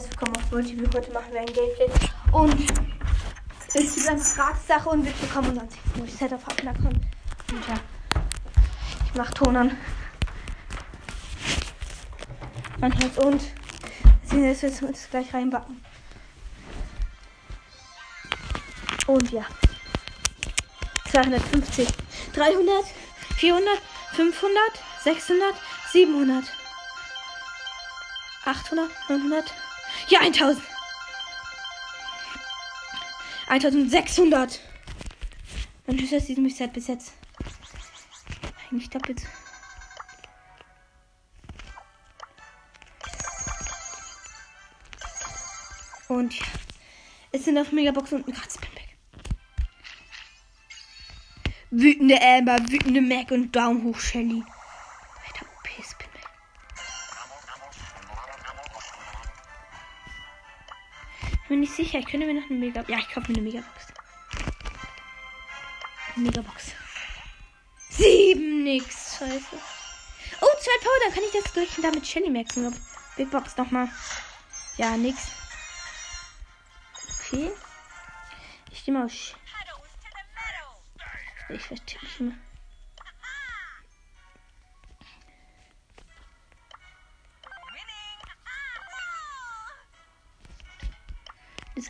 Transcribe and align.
herzlich 0.00 0.18
willkommen 0.18 0.36
auf 0.36 0.50
Multiple. 0.50 0.90
Heute 0.94 1.12
machen 1.12 1.32
wir 1.32 1.40
ein 1.40 1.46
Gameplay. 1.46 1.90
Und 2.32 2.72
es 3.68 3.74
ist 3.74 3.96
die 3.96 4.02
ganze 4.02 4.34
Gratis-Sache 4.34 4.88
und 4.88 5.04
wir 5.04 5.12
bekommen 5.12 5.58
uns 5.58 5.74
wo 5.94 6.04
ich 6.04 6.14
Setup 6.14 6.42
kommt. 6.46 6.86
Und 6.86 7.68
ja. 7.68 7.74
Ich 9.04 9.14
mach 9.14 9.30
Ton 9.32 9.56
an. 9.56 9.76
Man 12.78 12.98
hört 12.98 13.18
und. 13.18 13.42
Jetzt 14.32 14.62
müssen 14.62 14.80
wir 14.80 14.88
uns 14.88 15.10
gleich 15.10 15.34
reinbacken. 15.34 15.84
Und 19.06 19.30
ja. 19.32 19.44
250, 21.10 21.88
300, 22.32 22.84
400, 23.36 23.68
500, 24.14 24.60
600, 25.04 25.54
700. 25.92 26.44
800, 28.46 28.90
900. 29.10 29.52
Ja, 30.08 30.20
1000. 30.20 30.62
1600. 33.48 34.60
Dann 35.86 35.98
ist 35.98 36.12
das 36.12 36.26
diesem 36.26 36.48
Set 36.48 36.72
bis 36.72 36.86
jetzt. 36.86 37.12
Eigentlich 38.70 38.90
doppelt. 38.90 39.22
Und 46.08 46.38
ja. 46.38 46.46
Es 47.32 47.44
sind 47.44 47.58
auf 47.58 47.70
Megabox 47.70 48.12
und 48.12 48.26
ein 48.26 48.34
Kratzpin 48.34 48.68
weg. 48.74 48.96
Wütende 51.70 52.20
Amber, 52.20 52.56
wütende 52.68 53.00
Mac 53.00 53.30
und 53.30 53.54
Daumen 53.54 53.84
hoch 53.84 53.98
Shelly. 53.98 54.42
Bin 61.50 61.60
nicht 61.60 61.74
sicher. 61.74 61.98
Ich 61.98 62.06
könnte 62.06 62.26
mir 62.26 62.40
noch 62.40 62.48
eine 62.48 62.58
Mega. 62.58 62.82
Ja, 62.86 62.98
ich 62.98 63.10
kaufe 63.10 63.30
mir 63.30 63.38
eine 63.38 63.42
Megabox. 63.42 63.86
Megabox. 66.14 66.72
Sieben 67.90 68.62
nix. 68.62 69.18
Scheiße. 69.18 69.58
Oh, 70.40 70.60
zwei 70.60 70.78
Power. 70.80 70.98
Dann 71.04 71.14
kann 71.14 71.24
ich 71.24 71.42
das 71.42 71.52
gleich 71.52 71.68
damit 71.82 72.06
Shelly 72.06 72.30
maxen. 72.30 72.74
Big 73.16 73.30
Box 73.32 73.56
nochmal. 73.56 73.88
Ja, 74.76 74.96
nix. 74.96 75.32
Okay. 77.18 77.50
Ich 78.70 78.86
nehme 78.86 79.04
aus. 79.04 79.34
Ich 81.48 81.66
verstehe 81.66 82.00
mich 82.00 82.20
immer. 82.20 82.34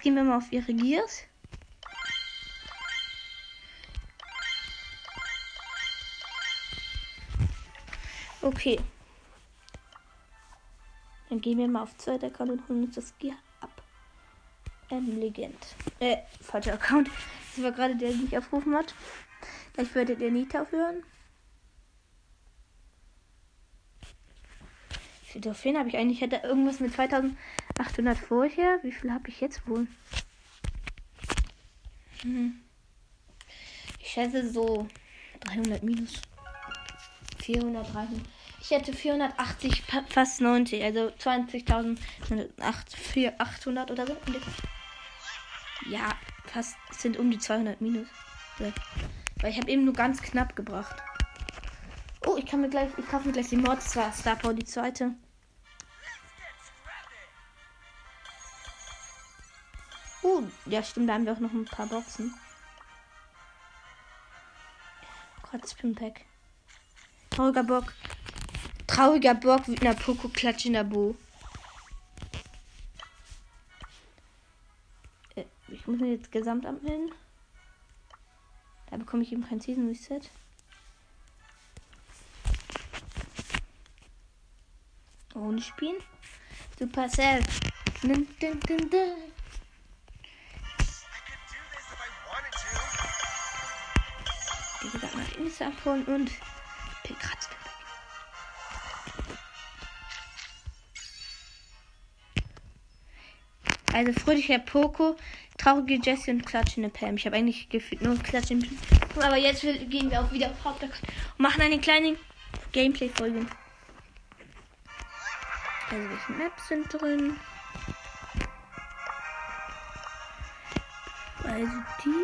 Jetzt 0.00 0.04
gehen 0.04 0.16
wir 0.16 0.24
mal 0.24 0.38
auf 0.38 0.50
ihre 0.50 0.72
Gears. 0.72 1.24
Okay. 8.40 8.80
Dann 11.28 11.42
gehen 11.42 11.58
wir 11.58 11.68
mal 11.68 11.82
auf 11.82 11.94
zweiter 11.98 12.28
Account 12.28 12.50
und 12.50 12.66
holen 12.66 12.84
uns 12.84 12.94
das 12.94 13.18
Gear 13.18 13.36
ab. 13.60 13.82
Ähm, 14.88 15.20
Legend. 15.20 15.76
Äh, 15.98 16.16
falscher 16.40 16.72
Account. 16.72 17.10
Das 17.54 17.62
war 17.62 17.72
gerade 17.72 17.94
der, 17.94 18.08
der 18.08 18.16
mich 18.16 18.38
aufgerufen 18.38 18.74
hat. 18.74 18.94
Gleich 19.74 19.94
werdet 19.94 20.20
ihr 20.20 20.30
Nita 20.30 20.64
hören. 20.70 21.02
Trophäen 25.42 25.76
habe 25.76 25.90
ich 25.90 25.96
eigentlich? 25.98 26.22
Ich 26.22 26.22
hätte 26.22 26.46
irgendwas 26.46 26.80
mit 26.80 26.94
2000. 26.94 27.36
800 27.80 28.18
vorher. 28.18 28.78
Wie 28.82 28.92
viel 28.92 29.10
habe 29.12 29.28
ich 29.28 29.40
jetzt 29.40 29.66
wohl? 29.66 29.88
Hm. 32.22 32.60
Ich 33.98 34.08
schätze 34.08 34.48
so 34.50 34.86
300 35.40 35.82
minus 35.82 36.20
400, 37.38 37.94
300. 37.94 38.20
Ich 38.60 38.70
hätte 38.70 38.92
480, 38.92 39.82
fast 40.08 40.42
90, 40.42 40.84
also 40.84 41.08
20.800 41.08 43.90
oder 43.90 44.06
so. 44.06 44.14
Ja, 45.88 46.10
fast 46.44 46.76
sind 46.92 47.16
um 47.16 47.30
die 47.30 47.38
200 47.38 47.80
minus. 47.80 48.08
Weil 48.58 48.74
ich 49.50 49.58
habe 49.58 49.70
eben 49.70 49.84
nur 49.84 49.94
ganz 49.94 50.20
knapp 50.20 50.54
gebracht. 50.54 50.96
Oh, 52.26 52.36
ich 52.36 52.44
kann 52.44 52.60
mir 52.60 52.68
gleich, 52.68 52.90
ich 52.98 53.08
kaufe 53.08 53.28
mir 53.28 53.32
gleich 53.32 53.48
die 53.48 53.56
Mod 53.56 53.80
Star 53.80 54.12
Power, 54.36 54.52
die 54.52 54.66
zweite. 54.66 55.14
Ja, 60.66 60.82
stimmt, 60.82 61.08
da 61.08 61.14
haben 61.14 61.26
wir 61.26 61.32
auch 61.32 61.40
noch 61.40 61.52
ein 61.52 61.64
paar 61.64 61.86
Boxen. 61.86 62.34
Kotzpimpack. 65.42 66.24
Trauriger 67.30 67.64
Bock. 67.64 67.92
Trauriger 68.86 69.34
Bock 69.34 69.66
mit 69.68 69.80
einer 69.80 69.94
Poko 69.94 70.28
Klatsch 70.28 70.66
in 70.66 70.74
der 70.74 70.84
Bo. 70.84 71.16
Äh, 75.34 75.44
ich 75.68 75.86
muss 75.86 76.00
jetzt 76.00 76.30
Gesamtamt 76.30 76.82
hin. 76.88 77.10
Da 78.90 78.96
bekomme 78.96 79.22
ich 79.22 79.32
eben 79.32 79.46
kein 79.46 79.60
Season 79.60 79.88
Reset. 79.88 80.20
Ohne 85.34 85.60
Spielen. 85.62 85.96
Supercell. 86.78 87.42
Dun. 88.02 88.26
Insta 95.38 95.68
abholen 95.68 96.04
und 96.04 96.30
Pilgratz. 97.02 97.48
Also 103.92 104.12
fröhlicher 104.12 104.58
Poco, 104.60 105.16
traurige 105.58 105.94
Jessie 105.94 106.30
und 106.30 106.46
klatschende 106.46 106.88
Pam. 106.88 107.16
Ich 107.16 107.26
habe 107.26 107.36
eigentlich 107.36 107.68
gefühlt 107.68 108.02
nur 108.02 108.16
klatschende 108.18 108.66
Pam. 108.66 109.22
Aber 109.22 109.36
jetzt 109.36 109.62
gehen 109.62 110.10
wir 110.10 110.20
auch 110.20 110.30
wieder 110.30 110.50
auf 110.50 110.64
Hauptaccount 110.64 111.02
und 111.36 111.42
machen 111.42 111.62
eine 111.62 111.80
kleine 111.80 112.16
Gameplay-Folge. 112.72 113.46
Also 115.90 116.08
welche 116.08 116.32
Maps 116.32 116.68
sind 116.68 116.92
drin? 116.92 117.36
Also 121.42 121.72
die 122.04 122.19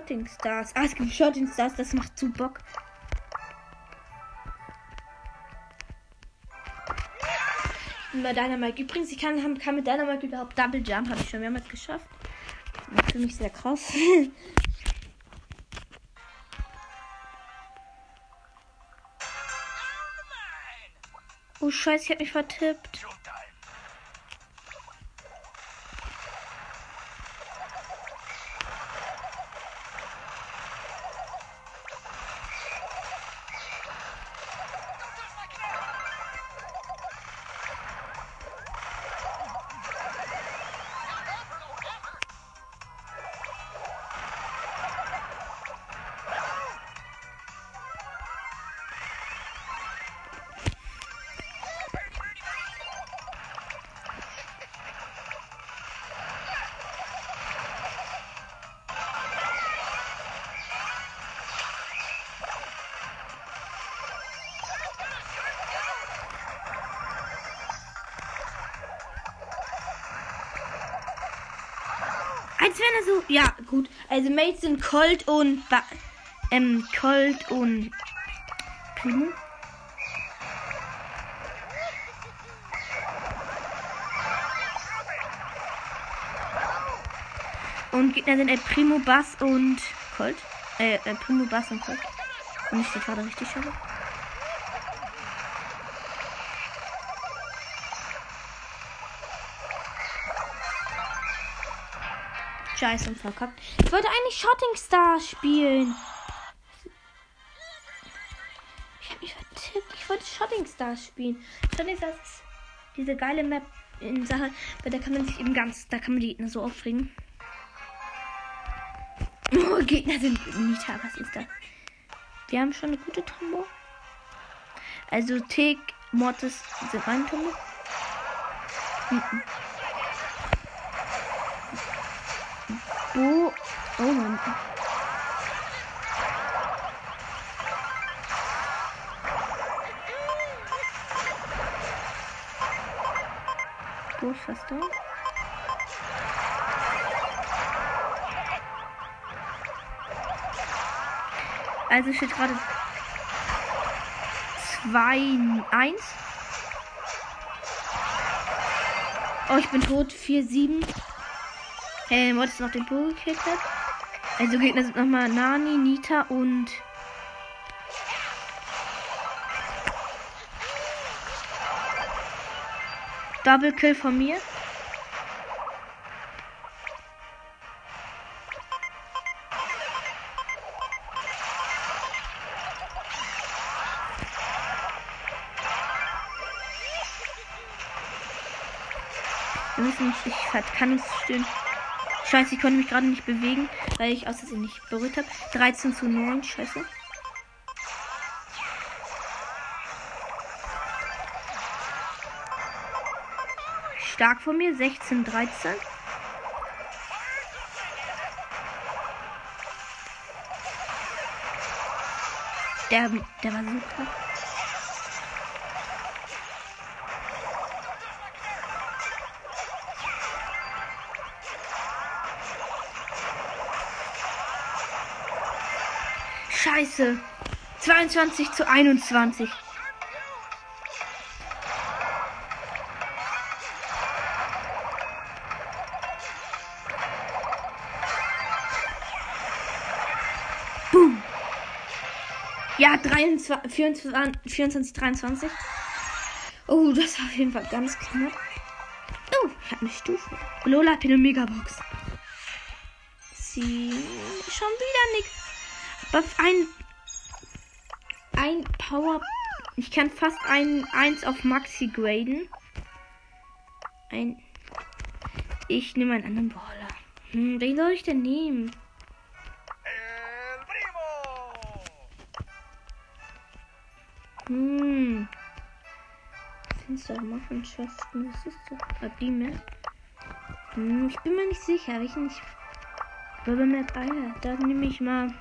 Shotting 0.00 0.26
Stars. 0.26 0.70
Ah, 0.74 0.84
es 0.84 0.94
gibt 0.94 1.12
Shotting 1.12 1.46
Stars, 1.46 1.74
das 1.76 1.92
macht 1.92 2.18
zu 2.18 2.30
Bock. 2.30 2.58
Bei 8.22 8.32
Dynamite. 8.32 8.80
Übrigens, 8.80 9.12
ich 9.12 9.18
kann, 9.18 9.58
kann 9.58 9.74
mit 9.74 9.86
Dynamite 9.86 10.26
überhaupt 10.26 10.58
Double 10.58 10.80
Jump. 10.80 11.10
Habe 11.10 11.20
ich 11.20 11.28
schon 11.28 11.40
mehrmals 11.40 11.68
geschafft. 11.68 12.06
Für 13.12 13.18
mich 13.18 13.36
sehr 13.36 13.50
krass. 13.50 13.92
Oh 21.62 21.70
Scheiße, 21.70 22.04
ich 22.04 22.10
hab 22.10 22.20
mich 22.20 22.32
vertippt. 22.32 23.06
Als 72.70 72.78
wenn 72.78 73.00
er 73.00 73.04
so. 73.04 73.24
Ja, 73.26 73.54
gut. 73.66 73.90
Also 74.08 74.30
Mates 74.30 74.60
sind 74.60 74.80
Colt 74.80 75.26
und. 75.26 75.68
Ba 75.68 75.82
ähm, 76.52 76.86
Colt 77.00 77.50
und. 77.50 77.90
Primo. 78.94 79.26
Und 87.90 88.12
Gegner 88.12 88.36
sind 88.36 88.48
El 88.48 88.58
Primo, 88.58 89.00
Bass 89.00 89.36
und 89.40 89.78
Colt. 90.16 90.36
Äh, 90.78 91.00
El 91.04 91.16
Primo, 91.16 91.46
Bass 91.46 91.72
und 91.72 91.80
Colt. 91.80 91.98
Und 92.70 92.82
ich 92.82 92.92
das 92.92 93.04
gerade 93.04 93.24
richtig 93.24 93.48
habe. 93.56 93.72
Scheiße 102.80 103.10
und 103.10 103.18
verkackt. 103.18 103.60
Ich 103.84 103.92
wollte 103.92 104.08
eigentlich 104.08 104.38
Shotting 104.38 104.74
Star 104.74 105.20
spielen. 105.20 105.94
Ich 109.02 109.10
hab 109.10 109.20
mich 109.20 109.34
vertippt. 109.34 109.94
Ich 109.94 110.08
wollte 110.08 110.24
Shotting 110.24 110.64
Star 110.64 110.96
spielen. 110.96 111.44
Shotting 111.76 111.98
Stars 111.98 112.14
ist 112.14 112.42
diese 112.96 113.16
geile 113.16 113.44
Map 113.44 113.64
in 114.00 114.24
Sache, 114.24 114.50
weil 114.82 114.92
da 114.92 114.98
kann 114.98 115.12
man 115.12 115.26
sich 115.26 115.38
eben 115.38 115.52
ganz, 115.52 115.88
da 115.88 115.98
kann 115.98 116.14
man 116.14 116.20
die 116.20 116.28
Gegner 116.28 116.48
so 116.48 116.62
aufregen. 116.62 117.14
Oh, 119.52 119.84
Gegner 119.84 120.18
sind 120.18 120.38
Nita, 120.58 120.98
was 121.02 121.18
ist 121.18 121.36
das? 121.36 121.44
Wir 122.48 122.60
haben 122.60 122.72
schon 122.72 122.90
eine 122.90 122.98
gute 122.98 123.22
Tombo. 123.26 123.66
Also 125.10 125.38
Tick, 125.38 125.78
Mortis 126.12 126.62
sind 126.90 127.06
mein 127.06 127.26
Tombo. 127.26 127.52
Mhm. 129.10 129.20
Bo. 129.20 129.69
Oh 133.12 133.52
Mann. 133.98 134.38
Bo 144.20 144.30
ist 144.30 144.40
fast 144.46 144.70
da. 144.70 144.76
Also 151.88 152.12
steht 152.12 152.30
gerade 152.30 152.56
2, 154.90 155.38
1. 155.72 156.00
Oh, 159.48 159.56
ich 159.56 159.68
bin 159.70 159.80
tot. 159.80 160.12
4, 160.12 160.44
7. 160.44 160.86
Äh, 162.10 162.32
Mod 162.32 162.48
ist 162.48 162.58
noch 162.58 162.72
den 162.72 162.84
Bo 162.86 163.06
gekillt 163.06 163.38
hat. 163.46 163.60
Also 164.40 164.58
Gegner 164.58 164.82
sind 164.82 164.96
nochmal 164.96 165.28
Nani, 165.28 165.76
Nita 165.76 166.22
und. 166.22 166.66
Double 173.44 173.72
Kill 173.72 173.94
von 173.94 174.18
mir. 174.18 174.38
Wir 189.76 189.84
müssen, 189.84 190.12
ich 190.24 190.34
kann 190.76 190.92
uns 190.92 191.02
stehen. 191.22 191.46
Scheiße, 192.26 192.54
ich 192.54 192.60
konnte 192.60 192.76
mich 192.76 192.88
gerade 192.88 193.06
nicht 193.06 193.26
bewegen, 193.26 193.68
weil 193.98 194.12
ich 194.12 194.26
Versehen 194.38 194.62
nicht 194.62 194.88
berührt 194.88 195.16
habe. 195.16 195.26
13 195.52 195.94
zu 195.94 196.06
9, 196.06 196.42
scheiße. 196.44 196.84
Stark 204.12 204.40
von 204.42 204.58
mir, 204.58 204.76
16, 204.76 205.24
13. 205.24 205.74
Der, 212.90 213.08
der 213.42 213.52
war 213.54 213.62
so 213.62 213.70
Scheiße. 226.80 227.20
22 227.80 228.52
zu 228.52 228.66
21. 228.66 229.50
Boom. 240.90 241.22
Ja, 242.78 242.96
23, 242.96 243.70
24, 243.70 244.40
24, 244.46 244.92
23. 244.94 245.50
Oh, 246.66 246.92
das 246.92 247.18
war 247.18 247.26
auf 247.26 247.32
jeden 247.32 247.52
Fall 247.52 247.66
ganz 247.70 247.98
knapp. 247.98 248.32
Oh, 249.32 249.50
ich 249.66 249.72
habe 249.72 249.82
eine 249.82 249.90
Stufe. 249.90 250.38
Lola 250.64 250.92
hat 250.92 251.04
eine 251.04 251.18
Megabox. 251.18 251.76
Sie 253.34 253.90
schon 253.90 254.68
wieder 254.68 255.18
nichts. 255.18 255.39
Was 256.12 256.38
ein. 256.38 256.66
Ein 258.36 258.64
Power. 258.78 259.20
Ich 259.76 259.92
kann 259.92 260.10
fast 260.10 260.38
ein 260.48 260.84
1 260.92 261.24
auf 261.24 261.44
Maxi 261.44 261.86
graden. 261.86 262.48
Ein. 264.10 264.42
Ich 265.68 265.96
nehme 265.96 266.14
einen 266.14 266.24
anderen 266.24 266.48
Baller. 266.48 266.88
Hm, 267.30 267.60
wen 267.60 267.76
soll 267.76 267.92
ich 267.92 268.02
denn 268.02 268.22
nehmen? 268.22 268.72
Hm. 274.48 275.28
Du 276.88 277.14
machen, 277.24 277.64
Schasten? 277.64 278.28
Was 278.32 278.46
ist 278.46 278.58
das? 278.68 278.80
Ab 279.00 279.16
die 279.20 279.30
mehr? 279.30 279.56
Hm, 280.72 281.08
ich 281.08 281.16
bin 281.20 281.36
mir 281.36 281.46
nicht 281.46 281.62
sicher, 281.62 282.00
welchen 282.00 282.26
ich. 282.26 282.42
Aber 283.42 283.64
Map 283.64 283.96
Eier. 283.96 284.34
Da 284.40 284.54
nehme 284.54 284.86
ich 284.86 285.00
mal 285.00 285.32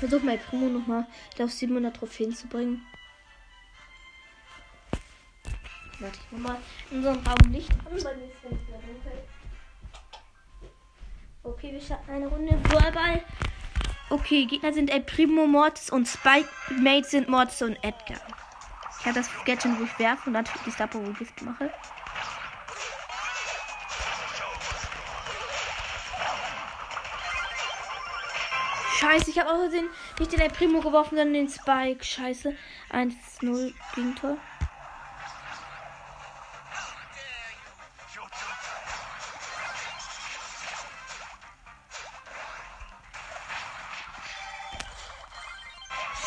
versuche 0.00 0.24
mal 0.24 0.38
Primo 0.38 0.66
nochmal 0.66 1.06
auf 1.38 1.52
700 1.52 1.94
Trophäen 1.94 2.34
zu 2.34 2.48
bringen. 2.48 2.84
Warte, 6.00 6.18
ich 6.18 6.38
mach 6.38 6.50
mal 6.50 6.58
in 6.90 7.06
einem 7.06 7.26
Raum 7.26 7.52
Licht 7.52 7.70
an, 7.70 8.04
weil 8.04 8.16
mir 8.16 8.24
ist 8.24 8.42
ganz 8.42 8.56
dunkel. 8.66 9.12
Okay, 11.42 11.72
wir 11.72 11.80
starten 11.80 12.10
eine 12.10 12.26
Runde 12.26 12.58
Vorball. 12.68 13.22
Okay, 14.08 14.46
Gegner 14.46 14.72
sind 14.72 14.90
El 14.90 15.02
Primo, 15.02 15.46
Mortis 15.46 15.90
und 15.90 16.08
Spike. 16.08 16.48
Mates 16.70 17.10
sind 17.10 17.28
Mortis 17.28 17.62
und 17.62 17.76
Edgar. 17.84 18.20
Ich 18.98 19.06
habe 19.06 19.14
das 19.14 19.28
Gadget, 19.44 19.78
wo 19.78 19.84
ich 19.84 19.98
werfe 19.98 20.28
und 20.28 20.34
dann 20.34 20.44
die 20.66 20.70
Star 20.70 20.88
wo 20.92 21.00
Gift 21.12 21.40
mache. 21.42 21.70
Scheiße, 29.00 29.30
ich 29.30 29.38
habe 29.38 29.50
auch 29.50 29.70
den, 29.70 29.88
nicht 30.18 30.30
den 30.30 30.52
Primo 30.52 30.80
geworfen, 30.80 31.16
sondern 31.16 31.32
den 31.32 31.48
Spike. 31.48 32.04
Scheiße. 32.04 32.54
1-0 32.90 33.72
Gegentor. 33.94 34.36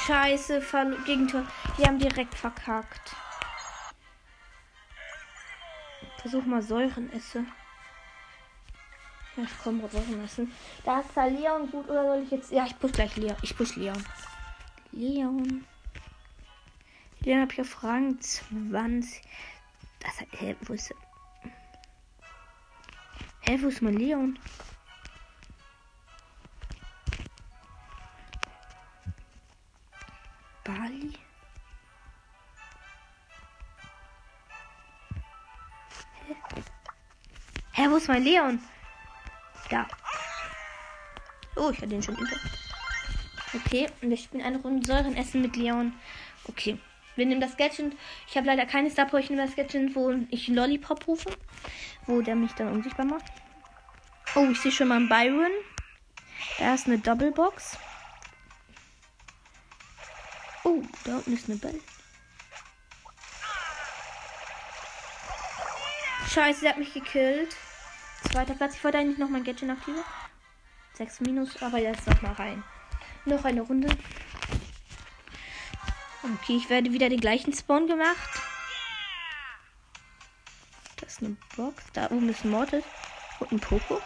Scheiße, 0.07 0.61
Gegentor. 1.05 1.45
Die 1.77 1.85
haben 1.85 1.99
direkt 1.99 2.33
verkackt. 2.33 3.15
Versuch 6.21 6.43
mal 6.45 6.63
Säuren 6.63 7.13
esse. 7.13 7.45
Ich 9.35 9.63
komme 9.63 9.89
Säuren 9.89 10.23
essen. 10.23 10.51
Da 10.83 10.99
ist 10.99 11.09
da 11.15 11.25
Leon 11.25 11.69
gut 11.71 11.89
oder 11.89 12.05
soll 12.05 12.23
ich 12.23 12.31
jetzt. 12.31 12.51
Ja, 12.51 12.65
ich 12.65 12.77
push 12.77 12.91
gleich 12.91 13.15
Leon. 13.15 13.35
Ich 13.41 13.57
push 13.57 13.75
Leon. 13.75 14.05
Leon. 14.91 15.65
Leon 17.21 17.41
hab 17.41 17.51
ich 17.51 17.61
auf 17.61 17.83
Rang 17.83 18.19
20. 18.19 19.21
Das, 19.99 20.19
hä, 20.39 20.55
wo 20.61 20.73
ist. 20.73 20.93
Hä, 23.41 23.57
wo 23.61 23.67
ist 23.67 23.81
mein 23.81 23.97
Leon? 23.97 24.37
Bali? 30.63 31.13
Hä, 36.27 36.35
Hä, 37.71 37.89
wo 37.89 37.97
ist 37.97 38.07
mein 38.07 38.23
Leon? 38.23 38.59
Da. 39.73 39.87
Oh, 41.55 41.71
ich 41.71 41.77
hatte 41.77 41.87
den 41.87 42.03
schon 42.03 42.15
über. 42.15 42.35
Okay, 43.55 43.87
und 44.01 44.11
wir 44.11 44.17
spielen 44.17 44.45
eine 44.45 44.59
Runde 44.59 44.85
Säurenessen 44.85 45.41
mit 45.41 45.55
Leon. 45.55 45.93
Okay. 46.47 46.77
Wir 47.15 47.25
nehmen 47.25 47.41
das 47.41 47.57
Gadget. 47.57 47.95
Ich 48.27 48.37
habe 48.37 48.45
leider 48.45 48.67
keine 48.67 48.91
Star. 48.91 49.11
Ich 49.15 49.31
nehme 49.31 49.43
das 49.43 49.55
Gadget, 49.55 49.95
wo 49.95 50.13
ich 50.29 50.47
Lollipop 50.47 51.07
rufe. 51.07 51.35
Wo 52.05 52.21
der 52.21 52.35
mich 52.35 52.51
dann 52.53 52.71
unsichtbar 52.71 53.07
macht. 53.07 53.25
Oh, 54.35 54.47
ich 54.51 54.61
sehe 54.61 54.71
schon 54.71 54.89
mal 54.89 54.97
einen 54.97 55.09
Byron. 55.09 55.51
Da 56.59 56.75
ist 56.75 56.85
eine 56.85 56.99
Doppelbox. 56.99 57.77
Oh, 60.65 60.83
da 61.03 61.17
unten 61.17 61.33
ist 61.33 61.49
eine 61.49 61.57
Bell. 61.57 61.81
Scheiße, 66.29 66.61
der 66.61 66.69
hat 66.71 66.77
mich 66.77 66.93
gekillt. 66.93 67.55
Zweiter 68.31 68.55
Platz. 68.55 68.75
Ich 68.75 68.83
wollte 68.83 68.97
eigentlich 68.97 69.17
noch 69.17 69.29
mein 69.29 69.43
Gadget 69.43 69.69
aktivieren. 69.69 70.03
6 70.93 71.21
minus, 71.21 71.61
aber 71.61 71.79
jetzt 71.79 72.07
noch 72.07 72.21
mal 72.21 72.33
rein. 72.33 72.63
Noch 73.25 73.45
eine 73.45 73.61
Runde. 73.61 73.87
Okay, 76.23 76.57
ich 76.57 76.69
werde 76.69 76.91
wieder 76.93 77.09
den 77.09 77.19
gleichen 77.19 77.53
Spawn 77.53 77.87
gemacht. 77.87 78.41
Das 80.99 81.13
ist 81.13 81.23
eine 81.23 81.35
Box. 81.55 81.83
Da 81.93 82.05
oben 82.11 82.29
ist 82.29 82.45
ein 82.45 82.51
Mortis 82.51 82.83
und 83.39 83.51
ein 83.51 83.59
Poco. 83.59 84.01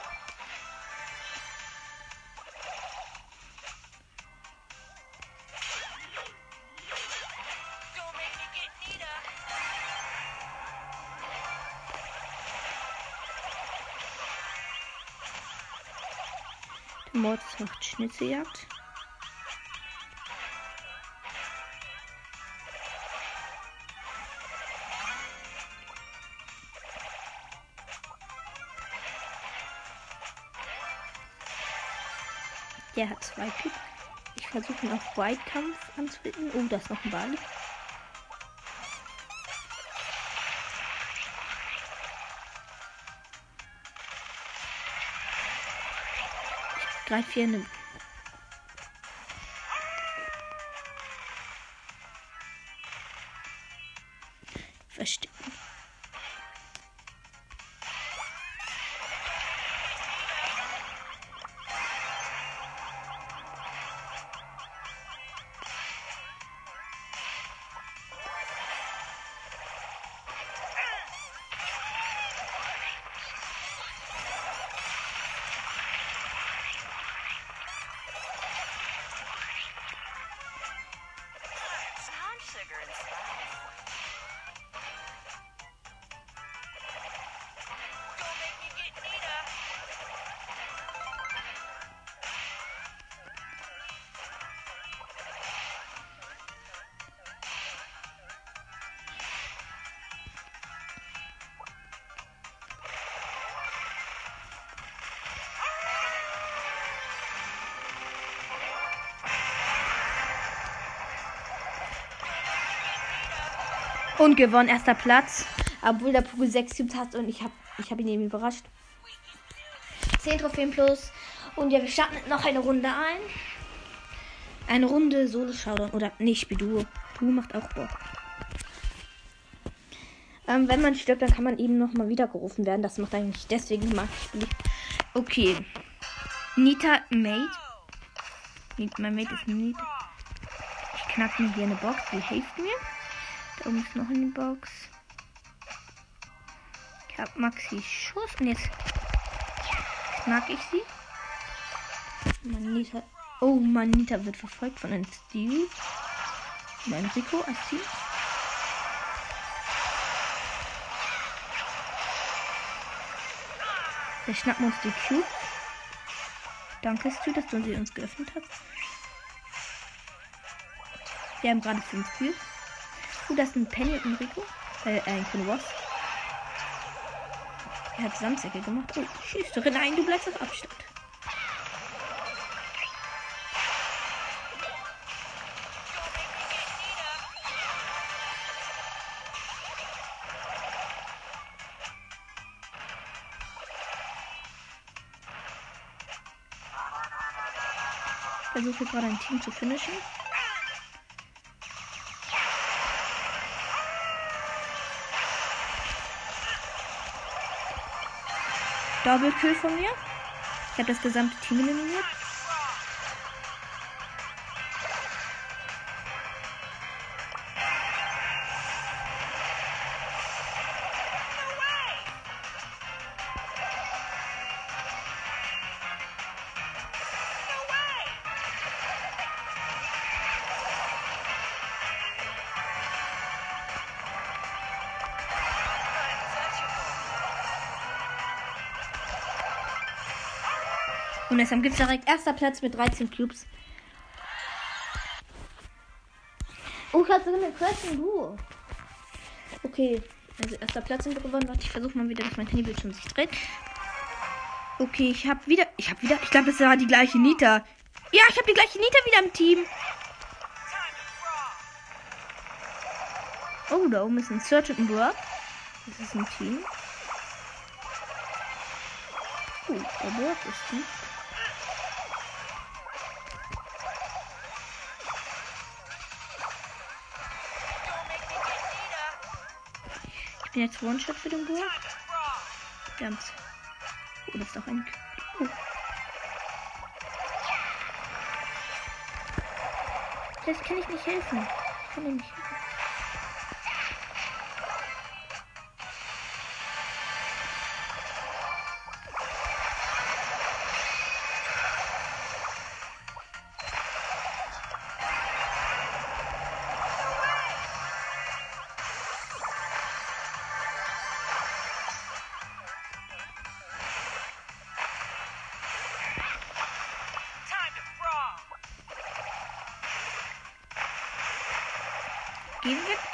Macht 17.59 17.83
Schnitzeljagd. 17.83 18.67
Der 32.95 33.09
hat 33.09 33.23
zwei 33.23 33.47
Typ. 33.61 33.71
Ich 34.35 34.47
versuche 34.47 34.87
ihn 34.87 34.93
auf 34.93 35.17
Weitkampf 35.17 35.77
anzubieten. 35.97 36.49
Oh, 36.55 36.65
da 36.67 36.77
ist 36.77 36.89
noch 36.89 37.03
ein 37.05 37.11
Ball. 37.11 37.35
Ich 47.07 47.09
greife 47.09 47.31
hier 47.35 47.47
Und 114.17 114.35
gewonnen, 114.35 114.69
erster 114.69 114.95
Platz. 114.95 115.45
Obwohl 115.81 116.11
der 116.11 116.21
Pogo 116.21 116.45
6 116.45 116.77
Cubes 116.77 116.95
hat 116.95 117.15
und 117.15 117.29
ich 117.29 117.41
habe 117.41 117.53
ich 117.77 117.91
hab 117.91 117.99
ihn 117.99 118.07
eben 118.07 118.25
überrascht. 118.25 118.65
10 120.19 120.39
Trophäen 120.39 120.71
plus. 120.71 121.11
Und 121.55 121.71
ja, 121.71 121.81
wir 121.81 121.89
starten 121.89 122.17
noch 122.29 122.43
eine 122.45 122.59
Runde 122.59 122.87
ein. 122.87 123.21
Eine 124.67 124.87
Runde 124.87 125.27
Solo 125.27 125.53
Showdown. 125.53 125.91
Oder 125.91 126.11
nicht, 126.19 126.49
Duo. 126.59 126.85
Duo 127.19 127.31
macht 127.31 127.55
auch 127.55 127.67
Bock. 127.73 127.89
Ähm, 130.47 130.67
wenn 130.67 130.81
man 130.81 130.95
stirbt, 130.95 131.21
dann 131.21 131.33
kann 131.33 131.43
man 131.43 131.59
eben 131.59 131.77
nochmal 131.77 132.09
wiedergerufen 132.09 132.65
werden. 132.65 132.81
Das 132.81 132.97
macht 132.97 133.13
eigentlich 133.13 133.47
deswegen 133.47 133.93
mag 133.95 134.07
ich. 134.33 134.47
Okay. 135.13 135.55
Nita 136.55 137.01
Mate. 137.09 137.49
Mein 138.97 139.15
Mate 139.15 139.33
ist 139.33 139.47
Nita. 139.47 139.83
Ich 140.95 141.13
knack 141.13 141.39
mir 141.39 141.53
hier 141.53 141.65
eine 141.65 141.75
Box. 141.75 141.97
Die 142.11 142.21
hilft 142.21 142.57
mir. 142.57 142.96
Da 143.57 143.69
oben 143.69 143.83
ist 143.83 143.95
noch 143.95 144.09
eine 144.09 144.27
Box. 144.27 144.69
Ich 147.09 147.17
hab 147.17 147.35
Maxi 147.37 147.81
Schuss 147.81 148.29
und 148.39 148.47
jetzt 148.47 148.69
knack 150.23 150.49
ich 150.49 150.59
sie. 150.71 150.81
Manita. 152.49 153.01
Oh, 153.41 153.55
Manita 153.55 154.23
wird 154.23 154.37
verfolgt 154.37 154.79
von 154.79 154.91
einem 154.91 155.05
Steve. 155.05 155.67
Und 156.85 156.93
einem 156.93 157.09
Rico 157.15 157.41
als 157.41 157.57
Team. 157.69 157.79
Wir 164.25 164.35
schnappen 164.35 164.65
uns 164.65 164.75
die 164.83 164.91
Cube. 165.07 165.25
Danke, 166.81 167.11
Stu, 167.11 167.31
dass 167.31 167.47
du 167.47 167.63
sie 167.63 167.75
uns 167.75 167.93
geöffnet 167.93 168.29
hast. 168.35 168.47
Wir 171.41 171.51
haben 171.51 171.61
gerade 171.61 171.81
fünf 171.81 172.17
Cubes. 172.17 172.35
Das 173.35 173.53
sind 173.53 173.69
Penny 173.69 173.91
und 173.91 174.05
ein 174.05 174.15
Rico. 174.15 174.43
Äh, 174.85 175.01
ein 175.05 175.25
Conwas. 175.31 175.61
Er 177.97 178.03
hat 178.05 178.17
Sandsäcke 178.17 178.61
gemacht. 178.61 178.93
Oh, 178.95 179.03
schieß 179.25 179.51
doch 179.53 179.65
nein, 179.65 179.95
du 179.95 180.05
bleibst 180.05 180.27
auf 180.29 180.41
Abstand. 180.41 180.73
Versuche 198.53 198.85
gerade 198.85 199.07
ein 199.07 199.19
Team 199.19 199.41
zu 199.41 199.51
finishen. 199.51 199.93
Doppelkill 209.07 209.55
von 209.55 209.73
mir. 209.73 209.87
Ich 210.73 210.79
habe 210.79 210.91
das 210.91 211.01
gesamte 211.01 211.37
Team 211.39 211.59
eliminiert. 211.61 212.03
Und 241.29 241.37
deshalb 241.37 241.61
gibt 241.63 241.73
es 241.73 241.85
direkt 241.85 242.07
erster 242.07 242.33
Platz 242.33 242.61
mit 242.61 242.75
13 242.75 243.11
Cubes. 243.11 243.45
Oh, 246.93 247.03
ich 247.03 247.11
habe 247.11 247.23
sogar 247.23 247.39
eine 247.43 247.51
Quest 247.51 247.85
im 247.91 247.97
Duo. 247.97 248.37
Okay, 249.63 250.01
also 250.41 250.55
erster 250.55 250.81
Platz 250.81 251.03
sind 251.03 251.15
wir 251.15 251.21
gewonnen. 251.21 251.47
Warte, 251.47 251.61
ich 251.61 251.69
versuche 251.69 251.97
mal 251.97 252.07
wieder, 252.07 252.23
dass 252.23 252.37
mein 252.37 252.47
Handybildschirm 252.47 252.93
sich 252.93 253.05
dreht. 253.05 253.29
Okay, 254.79 255.09
ich 255.09 255.27
habe 255.27 255.45
wieder. 255.47 255.67
Ich 255.77 255.89
habe 255.89 256.01
wieder. 256.01 256.17
Ich 256.23 256.29
glaube, 256.29 256.51
es 256.51 256.59
war 256.59 256.77
die 256.77 256.87
gleiche 256.87 257.17
Nita. 257.17 257.65
Ja, 258.11 258.23
ich 258.29 258.37
habe 258.37 258.47
die 258.47 258.53
gleiche 258.53 258.77
Nita 258.77 258.97
wieder 259.05 259.25
im 259.25 259.33
Team. 259.33 259.65
Oh, 263.69 263.87
da 263.89 264.03
oben 264.03 264.17
ist 264.17 264.31
ein 264.31 264.39
Search 264.39 264.69
ein 264.69 264.87
Brock. 264.87 265.15
Das 265.87 265.99
ist 265.99 266.15
ein 266.15 266.27
Team. 266.37 266.59
Oh, 269.67 269.73
der 269.73 270.09
Brock 270.11 270.37
ist 270.45 270.69
gut. 270.71 271.06
Bin 280.57 280.65
jetzt 280.65 280.81
One-Shot 280.81 281.15
für 281.15 281.29
den. 281.29 281.47
Wir 281.47 283.05
haben's. 283.05 283.31
Oh, 284.25 284.37
das 284.39 284.47
ist 284.47 284.55
doch 284.55 284.65
ein. 284.65 284.83
Oh. 285.39 285.45
Das 290.47 290.59
kann 290.61 290.77
ich 290.79 290.87
nicht 290.87 291.05
helfen. 291.05 291.47
Ich 291.87 291.93
kann 291.93 292.05
ihm 292.07 292.15
nicht 292.15 292.25
helfen. 292.25 292.56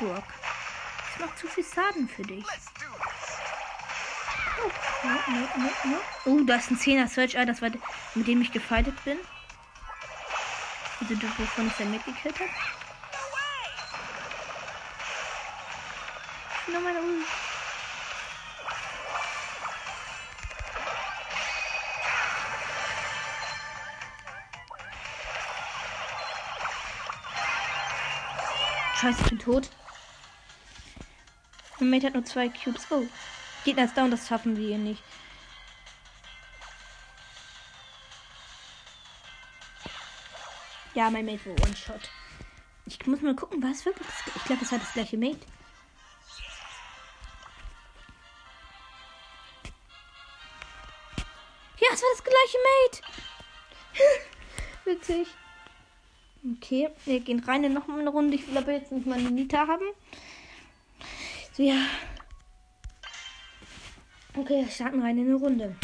Brock. 0.04 0.24
Das 1.12 1.28
macht 1.28 1.40
zu 1.40 1.48
viel 1.48 1.64
Schaden 1.64 2.10
für 2.10 2.24
dich. 2.24 2.46
Oh, 4.64 4.72
no, 5.04 5.14
no, 5.28 5.48
no, 5.58 5.70
no. 5.92 5.98
Oh, 6.26 6.44
da 6.44 6.56
ist 6.56 6.72
ein 6.72 6.78
10er 6.78 7.08
Search. 7.08 7.38
Ah, 7.38 7.46
das 7.46 7.62
war 7.62 7.70
der, 7.70 7.82
mit 8.16 8.28
dem 8.28 8.42
ich 8.42 8.52
gefightet 8.52 9.02
bin. 9.04 9.18
Also, 11.00 11.16
wovon 11.38 11.68
ich 11.68 11.74
dann 11.74 11.92
mitgekillt 11.92 12.40
habe. 12.40 12.50
Nur 16.68 16.82
meine 16.82 17.00
Ult. 17.00 17.26
Scheiße, 29.00 29.22
ich 29.22 29.30
bin 29.30 29.40
tot. 29.40 29.70
Mein 31.84 31.90
Mate 31.90 32.08
hat 32.08 32.14
nur 32.14 32.24
zwei 32.24 32.48
Cubes. 32.48 32.88
Oh. 32.92 33.06
Gegner 33.66 33.84
ist 33.84 33.98
down, 33.98 34.10
das 34.10 34.26
schaffen 34.26 34.56
wir 34.56 34.68
hier 34.68 34.78
nicht. 34.78 35.04
Ja, 40.94 41.10
mein 41.10 41.26
Mate 41.26 41.46
war 41.46 41.68
One-Shot. 41.68 42.10
Ich 42.86 43.06
muss 43.06 43.22
mal 43.22 43.36
gucken, 43.36 43.62
war 43.62 43.72
es 43.72 43.86
wirklich 43.86 44.08
Ich 44.34 44.44
glaube, 44.46 44.64
es 44.64 44.72
war 44.72 44.80
das 44.80 44.94
gleiche 44.94 45.18
Mate. 45.18 45.46
Ja, 51.82 51.88
es 51.92 52.02
war 52.02 52.10
das 52.14 52.24
gleiche 52.24 52.58
Mate. 52.64 53.02
Witzig. 54.86 55.28
Okay, 56.58 56.90
wir 57.04 57.20
gehen 57.20 57.40
rein 57.40 57.66
in 57.66 57.74
noch 57.74 57.90
eine 57.90 58.10
Runde. 58.10 58.36
Ich 58.36 58.48
will 58.48 58.58
aber 58.58 58.72
jetzt 58.72 58.94
nicht 58.94 59.06
mal 59.06 59.20
eine 59.20 59.32
Nita 59.32 59.68
haben. 59.68 59.86
So, 61.56 61.64
ja. 61.64 61.86
Okay, 64.36 64.64
wir 64.66 64.72
starten 64.72 65.02
rein 65.02 65.18
in 65.18 65.28
eine 65.28 65.36
Runde. 65.36 65.76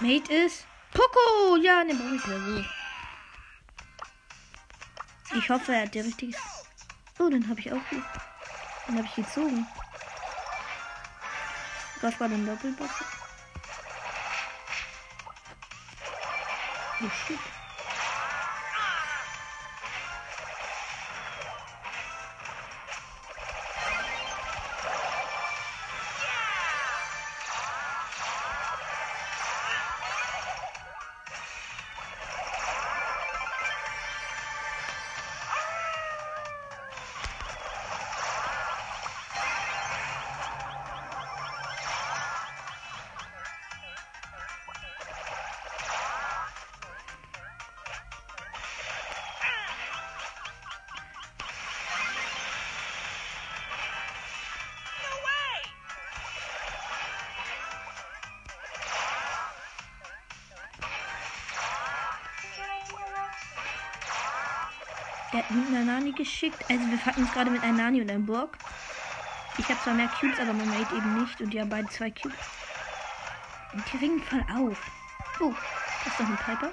Mate 0.00 0.32
ist 0.32 0.64
Poco. 0.92 1.56
Ja, 1.56 1.82
ne, 1.84 1.94
brauche 1.94 2.14
ich 2.14 2.22
so. 2.22 2.64
Ich 5.38 5.50
hoffe, 5.50 5.72
er 5.74 5.82
hat 5.82 5.94
der 5.94 6.04
richtige. 6.04 6.36
Oh, 7.18 7.28
dann 7.28 7.46
habe 7.48 7.60
ich 7.60 7.72
auch. 7.72 7.88
ge- 7.90 8.02
Dann 8.86 8.96
habe 8.98 9.06
ich 9.06 9.14
gezogen. 9.16 9.66
Das 12.00 12.18
war 12.20 12.28
den 12.28 12.46
Doppelbox. 12.46 12.90
Oh 17.02 17.10
shit. 17.26 17.38
Er 65.32 65.38
hat 65.38 65.50
einen 65.50 65.86
Nani 65.86 66.12
geschickt. 66.12 66.64
Also 66.68 66.90
wir 66.90 67.06
hatten 67.06 67.22
uns 67.22 67.32
gerade 67.32 67.50
mit 67.50 67.62
einem 67.62 67.76
Nani 67.76 68.00
und 68.00 68.10
einem 68.10 68.26
Burg. 68.26 68.58
Ich 69.58 69.68
habe 69.68 69.78
zwar 69.80 69.94
mehr 69.94 70.08
Cubes, 70.08 70.38
aber 70.40 70.52
mein 70.52 70.68
Mate 70.68 70.96
eben 70.96 71.20
nicht. 71.20 71.40
Und 71.40 71.50
die 71.50 71.60
haben 71.60 71.68
beide 71.68 71.88
zwei 71.88 72.10
Cubes. 72.10 72.38
Und 73.72 73.84
die 73.92 73.96
ringen 73.98 74.22
voll 74.22 74.44
auf. 74.52 74.78
Oh, 75.40 75.54
das 76.04 76.12
ist 76.12 76.20
doch 76.20 76.26
ein 76.26 76.36
Piper. 76.36 76.70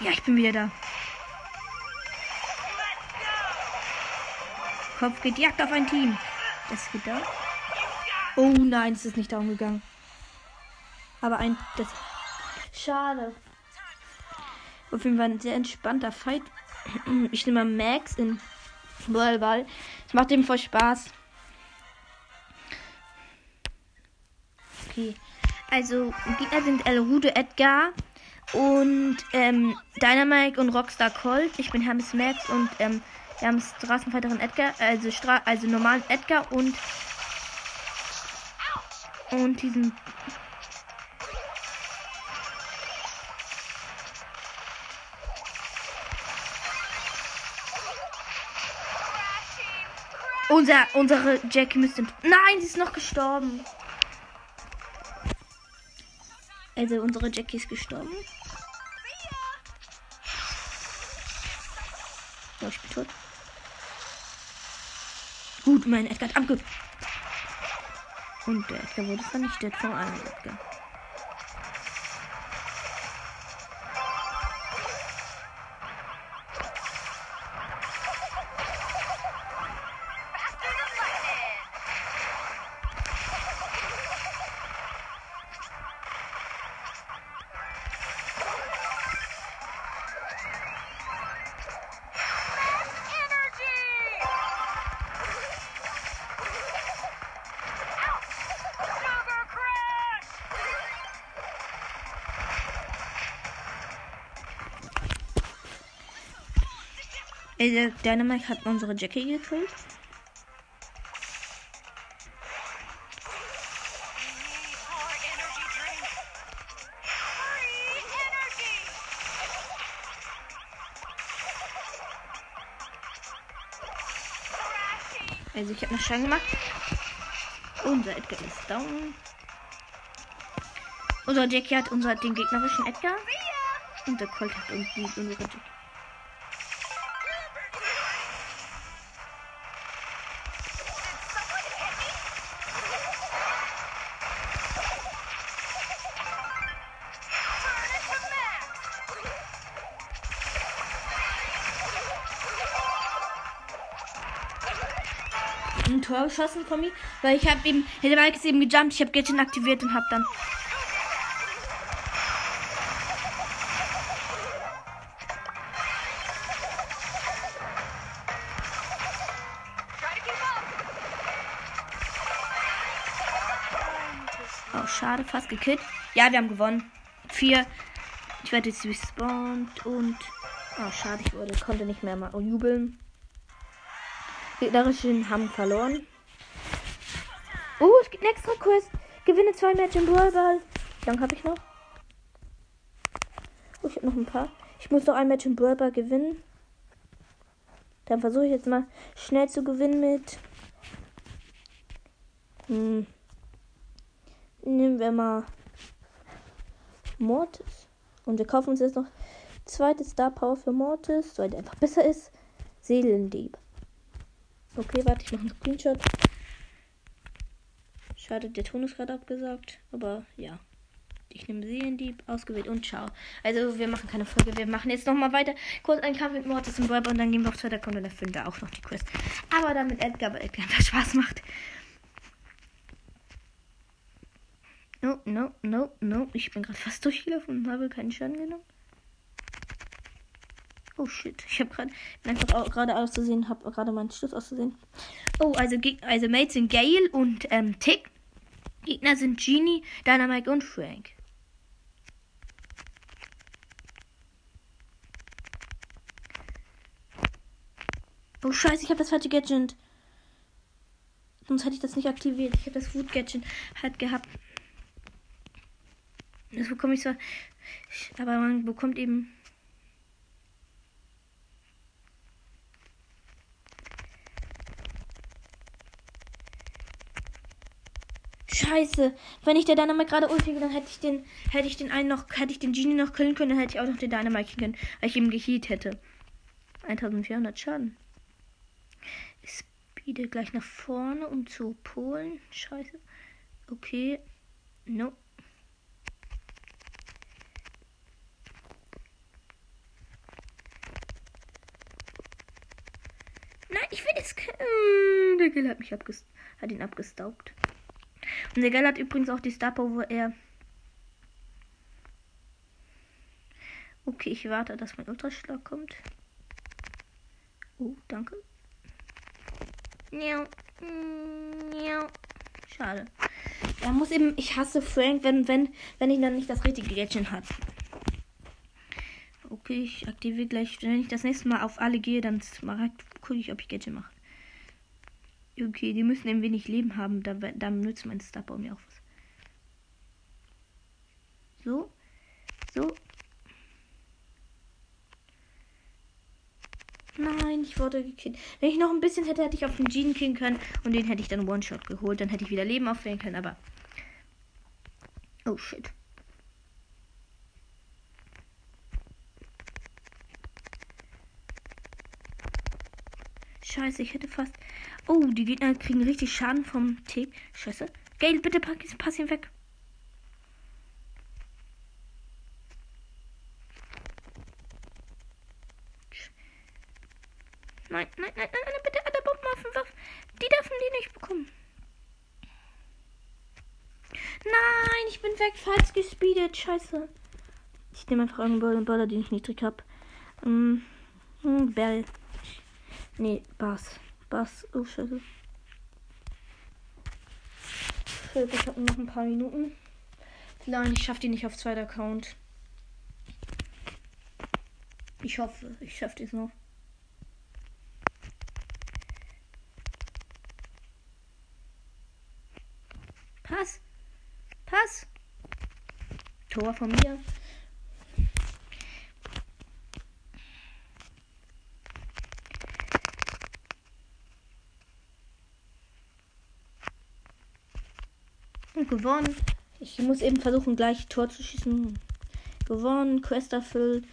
Ja, 0.00 0.10
ich 0.12 0.22
bin 0.22 0.36
wieder 0.36 0.52
da. 0.52 0.70
Kopf 4.98 5.20
geht 5.22 5.38
Jagd 5.38 5.60
auf 5.60 5.72
ein 5.72 5.86
Team. 5.86 6.16
Das 6.70 6.90
geht 6.92 7.06
da. 7.06 7.20
Oh 8.36 8.52
nein, 8.56 8.92
es 8.92 9.04
ist 9.04 9.16
nicht 9.16 9.32
down 9.32 9.48
gegangen. 9.48 9.82
Aber 11.20 11.38
ein. 11.38 11.56
Das. 11.76 11.88
Schade. 12.72 13.34
Auf 14.92 15.04
jeden 15.04 15.16
Fall 15.16 15.30
ein 15.30 15.40
sehr 15.40 15.54
entspannter 15.54 16.12
Fight. 16.12 16.42
Ich 17.32 17.46
nehme 17.46 17.64
mal 17.64 17.70
Max 17.70 18.14
in 18.14 18.40
Ball. 19.08 19.66
Es 20.06 20.14
macht 20.14 20.30
ihm 20.30 20.44
voll 20.44 20.58
Spaß. 20.58 21.10
Okay. 24.88 25.14
Also, 25.70 26.14
Gegner 26.38 26.62
sind 26.62 26.86
El 26.86 26.98
Rude 26.98 27.36
Edgar 27.36 27.90
und 28.52 29.16
ähm, 29.32 29.76
Dynamite 30.00 30.60
und 30.60 30.70
Rockstar 30.70 31.10
Colt. 31.10 31.52
Ich 31.58 31.70
bin 31.70 31.82
Hermes 31.82 32.14
Max 32.14 32.48
und 32.48 32.68
ähm, 32.78 33.02
Wir 33.40 33.48
haben 33.48 33.60
Straßenfighterin 33.60 34.40
Edgar, 34.40 34.74
also, 34.78 35.10
Stra 35.10 35.42
also 35.44 35.66
normalen 35.66 36.02
Edgar 36.08 36.50
und 36.52 36.74
und 39.30 39.60
diesen 39.60 39.92
Unser, 50.48 50.86
unsere 50.94 51.38
Jackie 51.50 51.78
müsste. 51.78 52.02
Nein, 52.22 52.60
sie 52.60 52.66
ist 52.66 52.78
noch 52.78 52.92
gestorben. 52.92 53.60
Also 56.74 57.02
unsere 57.02 57.28
Jackie 57.28 57.58
ist 57.58 57.68
gestorben. 57.68 58.08
Ja, 62.60 62.68
ich 62.68 62.80
bin 62.80 62.90
tot. 62.90 63.06
Gut, 65.64 65.86
mein 65.86 66.06
Edgar 66.06 66.28
hat 66.28 66.36
abge... 66.36 66.58
Und 68.46 68.70
der 68.70 68.82
Edgar 68.82 69.06
wurde 69.06 69.22
vernichtet 69.22 69.76
von 69.76 69.92
einem 69.92 70.14
Edgar. 70.14 70.58
Der 107.58 107.90
Dynamite 108.04 108.48
hat 108.48 108.64
unsere 108.66 108.94
Jackie 108.94 109.32
gekillt. 109.32 109.68
Also 125.52 125.72
ich 125.72 125.82
habe 125.82 125.94
noch 125.94 126.00
Schein 126.00 126.22
gemacht. 126.22 126.42
Unser 127.84 128.16
Edgar 128.16 128.40
ist 128.40 128.70
down. 128.70 129.14
Unser 131.26 131.48
Jackie 131.48 131.76
hat 131.76 131.90
unser, 131.90 132.14
den 132.14 132.36
gegnerischen 132.36 132.86
Edgar. 132.86 133.16
Und 134.06 134.20
der 134.20 134.28
Colt 134.28 134.56
hat 134.56 134.70
uns 134.70 134.86
unsere 134.94 135.30
Jackie. 135.30 135.77
Ein 156.18 156.24
Tor 156.24 156.28
geschossen 156.28 156.66
von 156.66 156.80
mir. 156.80 156.90
Weil 157.22 157.36
ich 157.36 157.48
habe 157.48 157.66
eben, 157.68 157.86
der 158.02 158.16
Mike 158.16 158.36
ist 158.36 158.44
eben 158.44 158.60
gejumpt. 158.60 158.92
Ich 158.94 159.00
habe 159.00 159.12
Gadget 159.12 159.38
aktiviert 159.38 159.82
und 159.82 159.94
habe 159.94 160.04
dann. 160.10 160.24
Oh, 174.74 174.86
schade, 174.86 175.24
fast 175.24 175.48
gekillt. 175.48 175.80
Ja, 176.14 176.30
wir 176.32 176.38
haben 176.38 176.48
gewonnen. 176.48 176.90
Vier. 177.30 177.64
Ich 178.42 178.50
werde 178.50 178.70
jetzt 178.70 178.84
respawned 178.84 179.86
und. 179.86 180.16
Oh, 180.78 180.90
schade, 180.90 181.22
ich 181.24 181.32
wurde, 181.32 181.54
konnte 181.64 181.84
nicht 181.84 182.02
mehr 182.02 182.16
mal 182.16 182.32
jubeln. 182.40 182.98
Gegnerischen 184.60 185.30
haben 185.30 185.48
verloren. 185.48 186.04
Oh, 187.78 187.92
es 188.02 188.10
gibt 188.10 188.24
einen 188.24 188.32
extra 188.32 188.52
Quest. 188.58 188.90
Gewinne 189.24 189.52
zwei 189.52 189.72
Match 189.74 189.94
im 189.94 190.06
Brawl 190.06 190.32
Ball. 190.32 190.58
Wie 191.00 191.06
lange 191.06 191.20
habe 191.20 191.34
ich 191.34 191.44
noch? 191.44 191.54
Oh, 193.82 193.86
ich 193.86 193.96
habe 193.96 194.06
noch 194.06 194.14
ein 194.14 194.26
paar. 194.26 194.48
Ich 194.80 194.90
muss 194.90 195.06
noch 195.06 195.14
ein 195.14 195.28
Match 195.28 195.46
im 195.46 195.54
Brawl 195.54 195.76
Ball 195.76 195.92
gewinnen. 195.92 196.42
Dann 198.06 198.20
versuche 198.20 198.46
ich 198.46 198.50
jetzt 198.50 198.66
mal 198.66 198.86
schnell 199.14 199.48
zu 199.48 199.62
gewinnen 199.62 200.00
mit. 200.00 200.38
Hm. 202.66 203.06
Nehmen 204.62 204.98
wir 204.98 205.12
mal 205.12 205.44
Mortis. 207.18 207.86
Und 208.24 208.38
wir 208.38 208.46
kaufen 208.46 208.70
uns 208.70 208.80
jetzt 208.80 208.96
noch 208.96 209.06
zweite 209.66 210.04
Star 210.04 210.32
Power 210.32 210.56
für 210.56 210.72
Mortis, 210.72 211.38
weil 211.38 211.50
der 211.50 211.60
einfach 211.60 211.76
besser 211.76 212.04
ist. 212.04 212.32
Seelendieb. 212.80 213.56
Okay, 214.78 215.02
warte, 215.04 215.24
ich 215.24 215.32
mache 215.32 215.40
einen 215.40 215.50
Screenshot. 215.50 215.98
Schade, 218.14 218.48
der 218.48 218.62
Ton 218.62 218.84
ist 218.84 218.96
gerade 218.96 219.14
abgesagt. 219.14 219.80
Aber 219.90 220.24
ja. 220.36 220.60
Ich 221.30 221.48
nehme 221.48 221.66
Seelendieb 221.66 222.22
ausgewählt 222.28 222.68
und 222.68 222.86
ciao. 222.86 223.06
Also 223.42 223.76
wir 223.76 223.88
machen 223.88 224.08
keine 224.08 224.24
Folge. 224.24 224.56
Wir 224.56 224.68
machen 224.68 224.90
jetzt 224.90 225.06
nochmal 225.08 225.32
weiter. 225.32 225.54
Kurz 225.82 226.00
einen 226.02 226.16
Kampf 226.16 226.34
mit 226.34 226.46
Mortis 226.46 226.78
im 226.78 226.88
Web 226.88 227.08
und 227.08 227.18
dann 227.18 227.32
gehen 227.32 227.42
wir 227.42 227.48
auf 227.48 227.56
zweiter 227.56 227.80
Konto 227.80 227.98
und 227.98 228.04
erfüllen 228.04 228.32
da 228.32 228.46
auch 228.46 228.60
noch 228.60 228.70
die 228.70 228.80
Quest. 228.80 229.04
Aber 229.52 229.74
dann 229.74 229.88
mit 229.88 230.02
Edgar, 230.02 230.32
weil 230.32 230.42
Edgar 230.42 230.64
einfach 230.64 230.80
Spaß 230.80 231.14
macht. 231.14 231.42
No, 235.02 235.18
no, 235.24 235.50
no, 235.62 235.90
no. 235.98 236.28
Ich 236.34 236.52
bin 236.52 236.62
gerade 236.62 236.78
fast 236.78 237.04
durchgelaufen 237.04 237.66
und 237.66 237.70
habe 237.72 237.88
keinen 237.88 238.12
Schaden 238.12 238.36
genommen. 238.36 238.62
Oh 240.98 241.06
shit. 241.06 241.44
Ich 241.48 241.60
habe 241.60 241.70
gerade 241.70 241.92
einfach 242.24 242.70
gerade 242.70 242.96
auszusehen, 242.96 243.48
habe 243.48 243.70
gerade 243.70 243.92
meinen 243.92 244.10
Schluss 244.10 244.34
auszusehen. 244.34 244.76
Oh, 245.38 245.52
also, 245.52 245.76
also 246.02 246.28
Mates 246.28 246.54
sind 246.54 246.70
Gale 246.70 247.08
und 247.12 247.46
ähm, 247.50 247.78
Tick. 247.78 248.10
Gegner 248.84 249.16
sind 249.16 249.38
Genie, 249.38 249.84
Dynamite 250.04 250.50
und 250.50 250.64
Frank. 250.64 251.10
Oh 258.44 258.52
scheiße, 258.52 258.82
ich 258.82 258.88
habe 258.88 258.98
das 258.98 259.10
falsche 259.10 259.28
Gadget. 259.28 259.76
Sonst 261.46 261.64
hätte 261.64 261.74
ich 261.74 261.80
das 261.80 261.96
nicht 261.96 262.08
aktiviert. 262.08 262.54
Ich 262.54 262.62
habe 262.62 262.72
das 262.72 262.88
Food 262.88 263.12
Gadget 263.12 263.42
halt 263.82 263.98
gehabt. 263.98 264.28
Das 266.52 266.68
bekomme 266.68 266.94
ich 266.94 267.02
zwar. 267.02 267.16
Aber 268.18 268.38
man 268.38 268.64
bekommt 268.64 268.98
eben. 268.98 269.32
Scheiße. 278.78 279.12
Wenn 279.44 279.56
ich 279.56 279.64
der 279.64 279.74
Dynamite 279.76 280.08
gerade 280.10 280.28
ulti, 280.28 280.54
dann 280.58 280.70
hätte 280.70 280.86
ich 280.88 281.00
den, 281.00 281.24
hätte 281.50 281.66
ich 281.66 281.76
den 281.76 281.90
einen 281.90 282.08
noch, 282.08 282.26
hätte 282.34 282.52
ich 282.52 282.58
den 282.60 282.72
Genie 282.72 282.94
noch 282.94 283.12
killen 283.12 283.34
können, 283.34 283.50
dann 283.50 283.58
hätte 283.58 283.74
ich 283.74 283.80
auch 283.80 283.86
noch 283.88 283.96
den 283.98 284.10
Dynamite 284.10 284.54
killen 284.56 284.72
können, 284.72 284.86
weil 285.00 285.10
ich 285.10 285.16
eben 285.16 285.30
gehealt 285.30 285.68
hätte. 285.68 285.98
1400 286.84 287.58
Schaden. 287.58 287.96
Ich 289.42 289.64
speede 289.98 290.28
gleich 290.28 290.52
nach 290.52 290.62
vorne, 290.62 291.26
um 291.26 291.46
zu 291.46 291.76
polen. 291.82 292.40
Scheiße. 292.50 292.98
Okay. 293.70 294.20
No. 294.86 295.12
Nein, 303.70 303.82
ich 303.90 304.02
will 304.04 304.12
ke- 304.34 304.52
Äh, 304.58 305.36
Der 305.38 305.50
Gill 305.50 305.68
hat 305.68 305.78
mich 305.78 305.92
abges 305.92 306.24
hat 306.60 306.72
ihn 306.72 306.82
abgestaubt. 306.82 307.52
Gill 308.60 308.86
hat 308.86 308.98
übrigens 308.98 309.30
auch 309.30 309.40
die 309.40 309.50
Star 309.50 309.72
Power, 309.72 309.90
wo 309.90 310.00
er. 310.00 310.32
Okay, 314.04 314.30
ich 314.30 314.48
warte, 314.48 314.76
dass 314.76 314.96
mein 314.96 315.08
Ultraschlag 315.08 315.62
kommt. 315.64 315.94
Oh, 317.78 317.94
danke. 318.08 318.36
Miau. 320.10 320.46
Miau. 321.70 322.06
Schade. 322.74 323.04
Er 323.82 323.92
muss 323.92 324.10
eben. 324.10 324.32
Ich 324.36 324.56
hasse 324.56 324.82
Frank, 324.82 325.24
wenn, 325.24 325.46
wenn, 325.46 325.68
wenn 325.98 326.10
ich 326.10 326.20
dann 326.20 326.34
nicht 326.34 326.48
das 326.48 326.64
richtige 326.64 326.94
Gadget 326.94 327.30
hat. 327.30 327.44
Okay, 329.50 329.82
ich 329.82 330.08
aktiviere 330.08 330.46
gleich. 330.46 330.80
Wenn 330.82 331.00
ich 331.00 331.08
das 331.08 331.24
nächste 331.24 331.48
Mal 331.48 331.62
auf 331.62 331.80
alle 331.80 331.98
gehe, 331.98 332.20
dann 332.20 332.40
gucke 333.20 333.34
ich, 333.38 333.52
ob 333.52 333.60
ich 333.60 333.68
Gadget 333.68 333.94
mache. 333.94 334.10
Okay, 335.60 335.92
die 335.92 336.04
müssen 336.04 336.28
ein 336.28 336.42
wenig 336.42 336.68
Leben 336.68 336.96
haben. 336.96 337.22
Da, 337.22 337.34
da 337.34 337.70
nützt 337.70 338.06
mein 338.06 338.20
Starbaum 338.20 338.62
mir 338.62 338.74
auch 338.74 338.80
was. 338.86 339.02
So. 341.64 341.90
So. 342.74 342.94
Nein, 347.16 347.62
ich 347.62 347.78
wurde 347.78 348.04
gekillt. 348.04 348.38
Wenn 348.60 348.70
ich 348.70 348.78
noch 348.78 348.90
ein 348.90 349.00
bisschen 349.00 349.26
hätte, 349.26 349.42
hätte 349.42 349.56
ich 349.56 349.64
auf 349.64 349.76
den 349.76 349.88
Jean 349.88 350.14
killen 350.14 350.34
können. 350.34 350.58
Und 350.84 350.92
den 350.92 351.06
hätte 351.06 351.20
ich 351.20 351.28
dann 351.28 351.48
One-Shot 351.48 351.86
geholt. 351.88 352.20
Dann 352.20 352.28
hätte 352.28 352.44
ich 352.44 352.50
wieder 352.50 352.64
Leben 352.64 352.86
aufwählen 352.86 353.18
können. 353.18 353.34
Aber. 353.34 353.56
Oh 355.44 355.56
shit. 355.56 355.90
Scheiße, 363.64 364.02
ich 364.02 364.14
hätte 364.14 364.28
fast. 364.28 364.54
Oh, 365.08 365.24
die 365.32 365.46
Gegner 365.46 365.74
kriegen 365.74 366.02
richtig 366.02 366.30
Schaden 366.30 366.66
vom 366.66 367.02
Tick. 367.06 367.32
Scheiße. 367.54 367.86
Gale, 368.18 368.40
bitte 368.40 368.60
pass, 368.60 368.76
pass 368.98 369.18
ihn 369.18 369.30
weg. 369.30 369.50
Nein, 377.88 378.06
nein, 378.18 378.32
nein, 378.36 378.48
nein, 378.52 378.62
nein, 378.66 378.80
bitte 378.84 379.06
alle 379.06 379.22
Bombenwaffen. 379.24 379.94
Die 380.42 380.48
dürfen 380.48 380.72
die 380.78 380.98
nicht 380.98 381.14
bekommen. 381.14 381.48
Nein, 384.44 385.04
ich 385.08 385.22
bin 385.22 385.32
weg, 385.32 385.56
falsch 385.56 385.94
gespeedet. 385.94 386.54
Scheiße. 386.54 387.08
Ich 387.94 388.06
nehme 388.08 388.24
einfach 388.24 388.40
irgendeinen 388.40 388.84
Baller, 388.84 389.06
den 389.06 389.20
ich 389.20 389.30
niedrig 389.30 389.62
habe. 389.62 389.82
Ähm, 390.44 390.82
hm, 391.40 391.72
Bell. 391.72 392.04
Nee, 393.16 393.42
Bass. 393.56 393.98
Bass. 394.28 394.66
Oh, 394.74 394.84
scheiße. 394.84 395.20
Ich 398.34 398.66
habe 398.66 398.80
noch 398.80 398.98
ein 398.98 399.06
paar 399.06 399.24
Minuten. 399.24 399.72
Nein, 400.66 400.92
ich 400.92 401.02
schaffe 401.02 401.20
die 401.20 401.28
nicht 401.28 401.46
auf 401.46 401.56
zweiter 401.56 401.82
Account. 401.82 402.36
Ich 405.22 405.38
hoffe, 405.38 405.76
ich 405.80 405.96
schaffe 405.96 406.16
dies 406.16 406.32
noch. 406.32 406.50
Pass. 413.42 413.80
Pass. 414.66 415.06
Tor 416.50 416.74
von 416.74 416.88
mir. 416.90 417.18
Gewonnen. 428.88 429.34
Ich 429.80 429.98
muss 429.98 430.22
eben 430.22 430.40
versuchen, 430.40 430.76
gleich 430.76 431.06
Tor 431.06 431.28
zu 431.28 431.42
schießen. 431.42 431.98
Gewonnen, 432.66 433.22
Quest 433.22 433.52
erfüllt. 433.52 434.04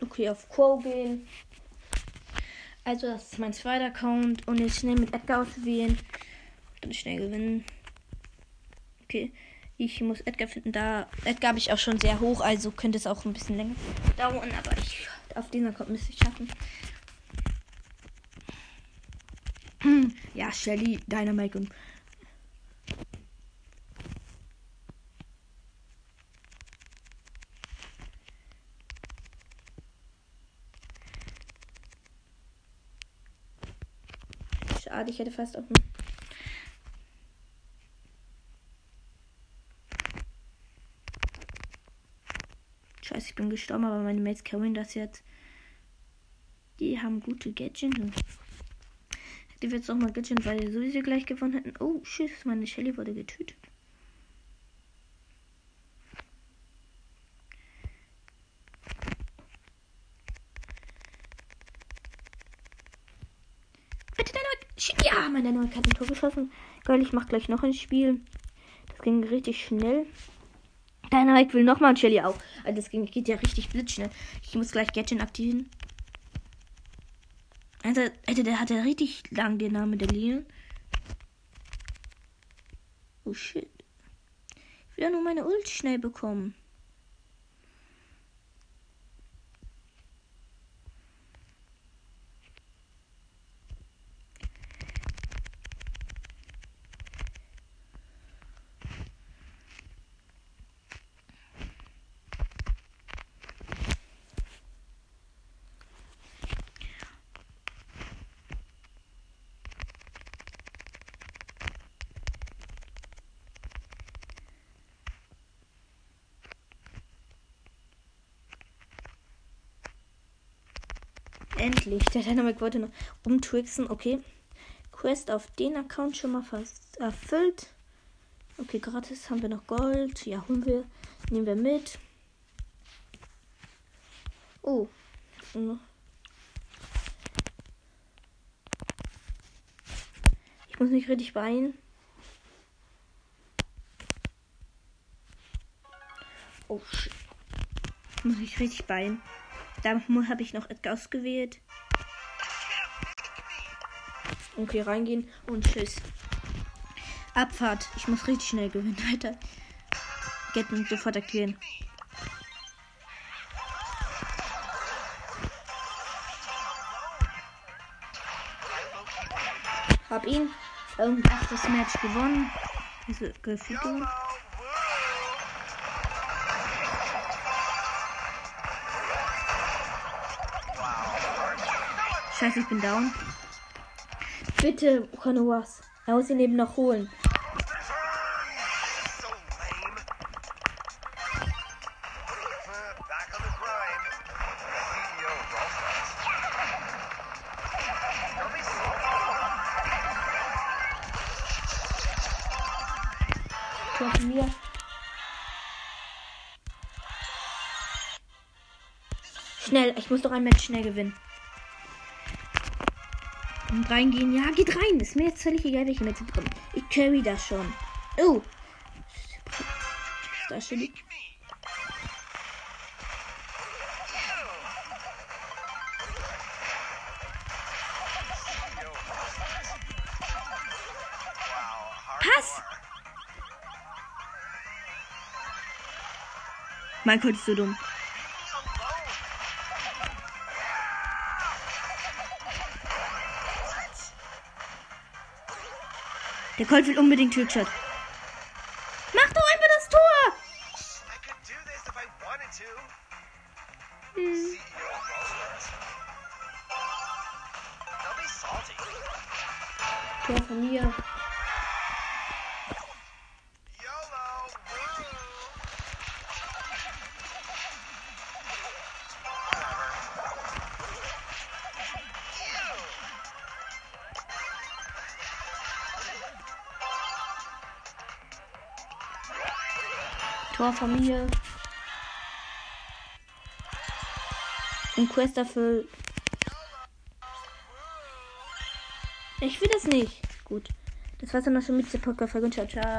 Okay, 0.00 0.28
auf 0.28 0.48
Quo 0.48 0.78
gehen. 0.78 1.26
Also, 2.84 3.06
das 3.06 3.32
ist 3.32 3.38
mein 3.38 3.52
zweiter 3.52 3.86
Account. 3.86 4.46
Und 4.48 4.60
jetzt 4.60 4.80
schnell 4.80 4.96
mit 4.96 5.14
Edgar 5.14 5.42
auswählen. 5.42 5.98
Dann 6.80 6.92
schnell 6.92 7.18
gewinnen. 7.18 7.64
Okay. 9.04 9.32
Ich 9.80 10.00
muss 10.00 10.20
Edgar 10.22 10.48
finden. 10.48 10.72
Da 10.72 11.08
Edgar 11.24 11.50
habe 11.50 11.58
ich 11.58 11.72
auch 11.72 11.78
schon 11.78 12.00
sehr 12.00 12.18
hoch, 12.18 12.40
also 12.40 12.72
könnte 12.72 12.98
es 12.98 13.06
auch 13.06 13.24
ein 13.24 13.32
bisschen 13.32 13.56
länger 13.56 13.76
dauern, 14.16 14.50
aber 14.58 14.76
ich 14.76 15.06
auf 15.36 15.50
den 15.50 15.68
Account 15.68 15.90
müsste 15.90 16.10
ich 16.12 16.18
schaffen. 16.18 16.48
Ja, 20.34 20.52
Shelly, 20.52 21.00
Dynamite 21.06 21.58
und 21.58 21.70
Schade, 35.08 35.10
ich 35.10 35.18
hätte 35.18 35.30
fast 35.30 35.56
auf 35.56 35.64
Scheiße, 43.02 43.28
ich 43.28 43.34
bin 43.34 43.48
gestorben, 43.48 43.84
aber 43.84 44.02
meine 44.02 44.20
Mates 44.20 44.44
carryen 44.44 44.74
das 44.74 44.94
jetzt. 44.94 45.22
Die 46.78 47.00
haben 47.00 47.20
gute 47.20 47.52
Gadgets. 47.52 47.96
Die 49.62 49.70
wird 49.70 49.80
jetzt 49.80 49.90
auch 49.90 49.94
mal 49.96 50.12
Gadget, 50.12 50.44
weil 50.44 50.60
die 50.60 50.72
sowieso 50.72 51.00
gleich 51.00 51.26
gewonnen 51.26 51.54
hätten. 51.54 51.74
Oh, 51.80 52.00
tschüss, 52.02 52.44
meine 52.44 52.66
Shelly 52.66 52.96
wurde 52.96 53.14
getötet. 53.14 53.56
Bitte 64.16 64.32
deine 64.32 64.68
Ja, 65.18 65.28
mein 65.28 65.42
Dynamite 65.42 65.76
hat 65.76 65.84
ein 65.84 65.94
Tor 65.94 66.06
geschossen. 66.06 66.52
Geil, 66.84 67.02
ich 67.02 67.12
mach 67.12 67.26
gleich 67.26 67.48
noch 67.48 67.64
ein 67.64 67.74
Spiel. 67.74 68.20
Das 68.88 69.00
ging 69.00 69.24
richtig 69.24 69.64
schnell. 69.64 70.06
Dynamite 71.12 71.54
will 71.54 71.64
nochmal 71.64 71.90
und 71.90 71.98
Shelly 71.98 72.20
auch. 72.20 72.36
Also 72.62 72.76
das 72.76 72.88
ging, 72.88 73.04
geht 73.04 73.26
ja 73.26 73.34
richtig 73.36 73.68
blitzschnell. 73.68 74.10
Ich 74.42 74.54
muss 74.54 74.70
gleich 74.70 74.92
Gadget 74.92 75.20
aktivieren. 75.20 75.68
Also, 77.82 78.02
Alter, 78.26 78.42
der 78.44 78.60
hat 78.60 78.70
ja 78.70 78.82
richtig 78.82 79.24
lang 79.30 79.58
den 79.58 79.72
Namen 79.72 79.98
der 79.98 80.08
Linie. 80.08 80.46
Oh 83.24 83.34
shit. 83.34 83.68
Ich 84.90 84.96
will 84.96 85.04
ja 85.04 85.10
nur 85.10 85.22
meine 85.22 85.46
Ult 85.46 85.68
schnell 85.68 85.98
bekommen. 85.98 86.54
Endlich. 121.58 122.04
Der 122.14 122.22
Dynamic 122.22 122.60
wollte 122.60 122.78
noch 122.78 122.90
umtwixen. 123.24 123.90
Okay. 123.90 124.20
Quest 124.92 125.30
auf 125.30 125.50
den 125.56 125.76
Account 125.76 126.16
schon 126.16 126.32
mal 126.32 126.42
fast 126.42 126.96
erfüllt. 126.98 127.68
Okay, 128.58 128.78
gratis 128.78 129.28
haben 129.28 129.42
wir 129.42 129.48
noch 129.48 129.66
Gold. 129.66 130.24
Ja, 130.26 130.44
holen 130.48 130.64
wir. 130.64 130.84
Nehmen 131.30 131.46
wir 131.46 131.56
mit. 131.56 131.98
Oh. 134.62 134.88
Ich 140.68 140.78
muss 140.78 140.90
mich 140.90 141.08
richtig 141.08 141.32
beeilen. 141.32 141.74
Oh 146.68 146.80
shit. 146.92 147.12
Ich 148.16 148.24
muss 148.24 148.36
mich 148.36 148.60
richtig 148.60 148.84
beeilen. 148.84 149.20
Da 149.82 150.00
habe 150.28 150.42
ich 150.42 150.54
noch 150.54 150.68
Edgar 150.70 150.94
ausgewählt. 150.94 151.60
Okay, 154.56 154.80
reingehen 154.80 155.28
und 155.46 155.70
tschüss. 155.70 155.96
Abfahrt. 157.34 157.88
Ich 157.96 158.08
muss 158.08 158.26
richtig 158.26 158.48
schnell 158.48 158.68
gewinnen, 158.68 158.96
Alter. 159.10 159.38
Getten 160.54 160.84
sofort 160.86 161.16
aktivieren. 161.16 161.56
Hab 170.10 170.26
ihn. 170.26 170.50
Ähm, 170.98 171.22
achtes 171.30 171.68
Match 171.68 171.92
gewonnen. 172.00 172.50
Also, 173.06 173.26
gefühlt 173.42 173.80
Scheiße, 182.38 182.60
ich 182.60 182.68
bin 182.68 182.80
down. 182.80 183.12
Bitte, 184.62 185.08
Kanoas. 185.20 185.82
Er 186.06 186.14
muss 186.14 186.30
ihn 186.30 186.38
eben 186.38 186.54
noch 186.54 186.76
holen. 186.76 187.10
Schnell, 209.58 209.92
ich 209.98 210.08
muss 210.08 210.22
doch 210.22 210.30
ein 210.30 210.44
Match 210.44 210.64
schnell 210.64 210.82
gewinnen. 210.82 211.14
Und 213.78 213.88
reingehen, 213.92 214.34
ja, 214.34 214.50
geht 214.50 214.74
rein. 214.74 214.98
Ist 214.98 215.14
mir 215.14 215.26
jetzt 215.26 215.40
völlig 215.40 215.64
egal, 215.64 215.86
welche 215.86 216.02
Match 216.02 216.18
bekommen. 216.18 216.50
Ich 216.74 216.88
carry 216.88 217.22
das 217.22 217.46
schon. 217.46 217.72
Oh. 218.16 218.42
Da 220.48 220.60
steht 220.60 220.80
die. 220.80 220.92
Pass! 232.18 232.60
Mein 237.04 237.20
Gott, 237.20 237.34
ist 237.34 237.46
so 237.46 237.54
dumm. 237.54 237.76
Der 246.58 246.66
Colt 246.66 246.88
will 246.88 246.98
unbedingt 246.98 247.34
Trickshot. 247.34 247.68
Von 280.72 281.00
mir. 281.00 281.26
Und 284.96 285.08
Quest 285.10 285.36
dafür. 285.36 285.84
Ich 289.40 289.60
will 289.60 289.68
das 289.72 289.84
nicht. 289.84 290.20
Gut. 290.44 290.68
Das 291.20 291.32
war's 291.32 291.44
dann 291.44 291.54
noch 291.54 291.62
schon 291.62 291.76
mit 291.76 291.92
der 291.92 291.98
Podcast-Folge. 291.98 292.50
Ciao, 292.50 292.66
ciao. 292.66 292.96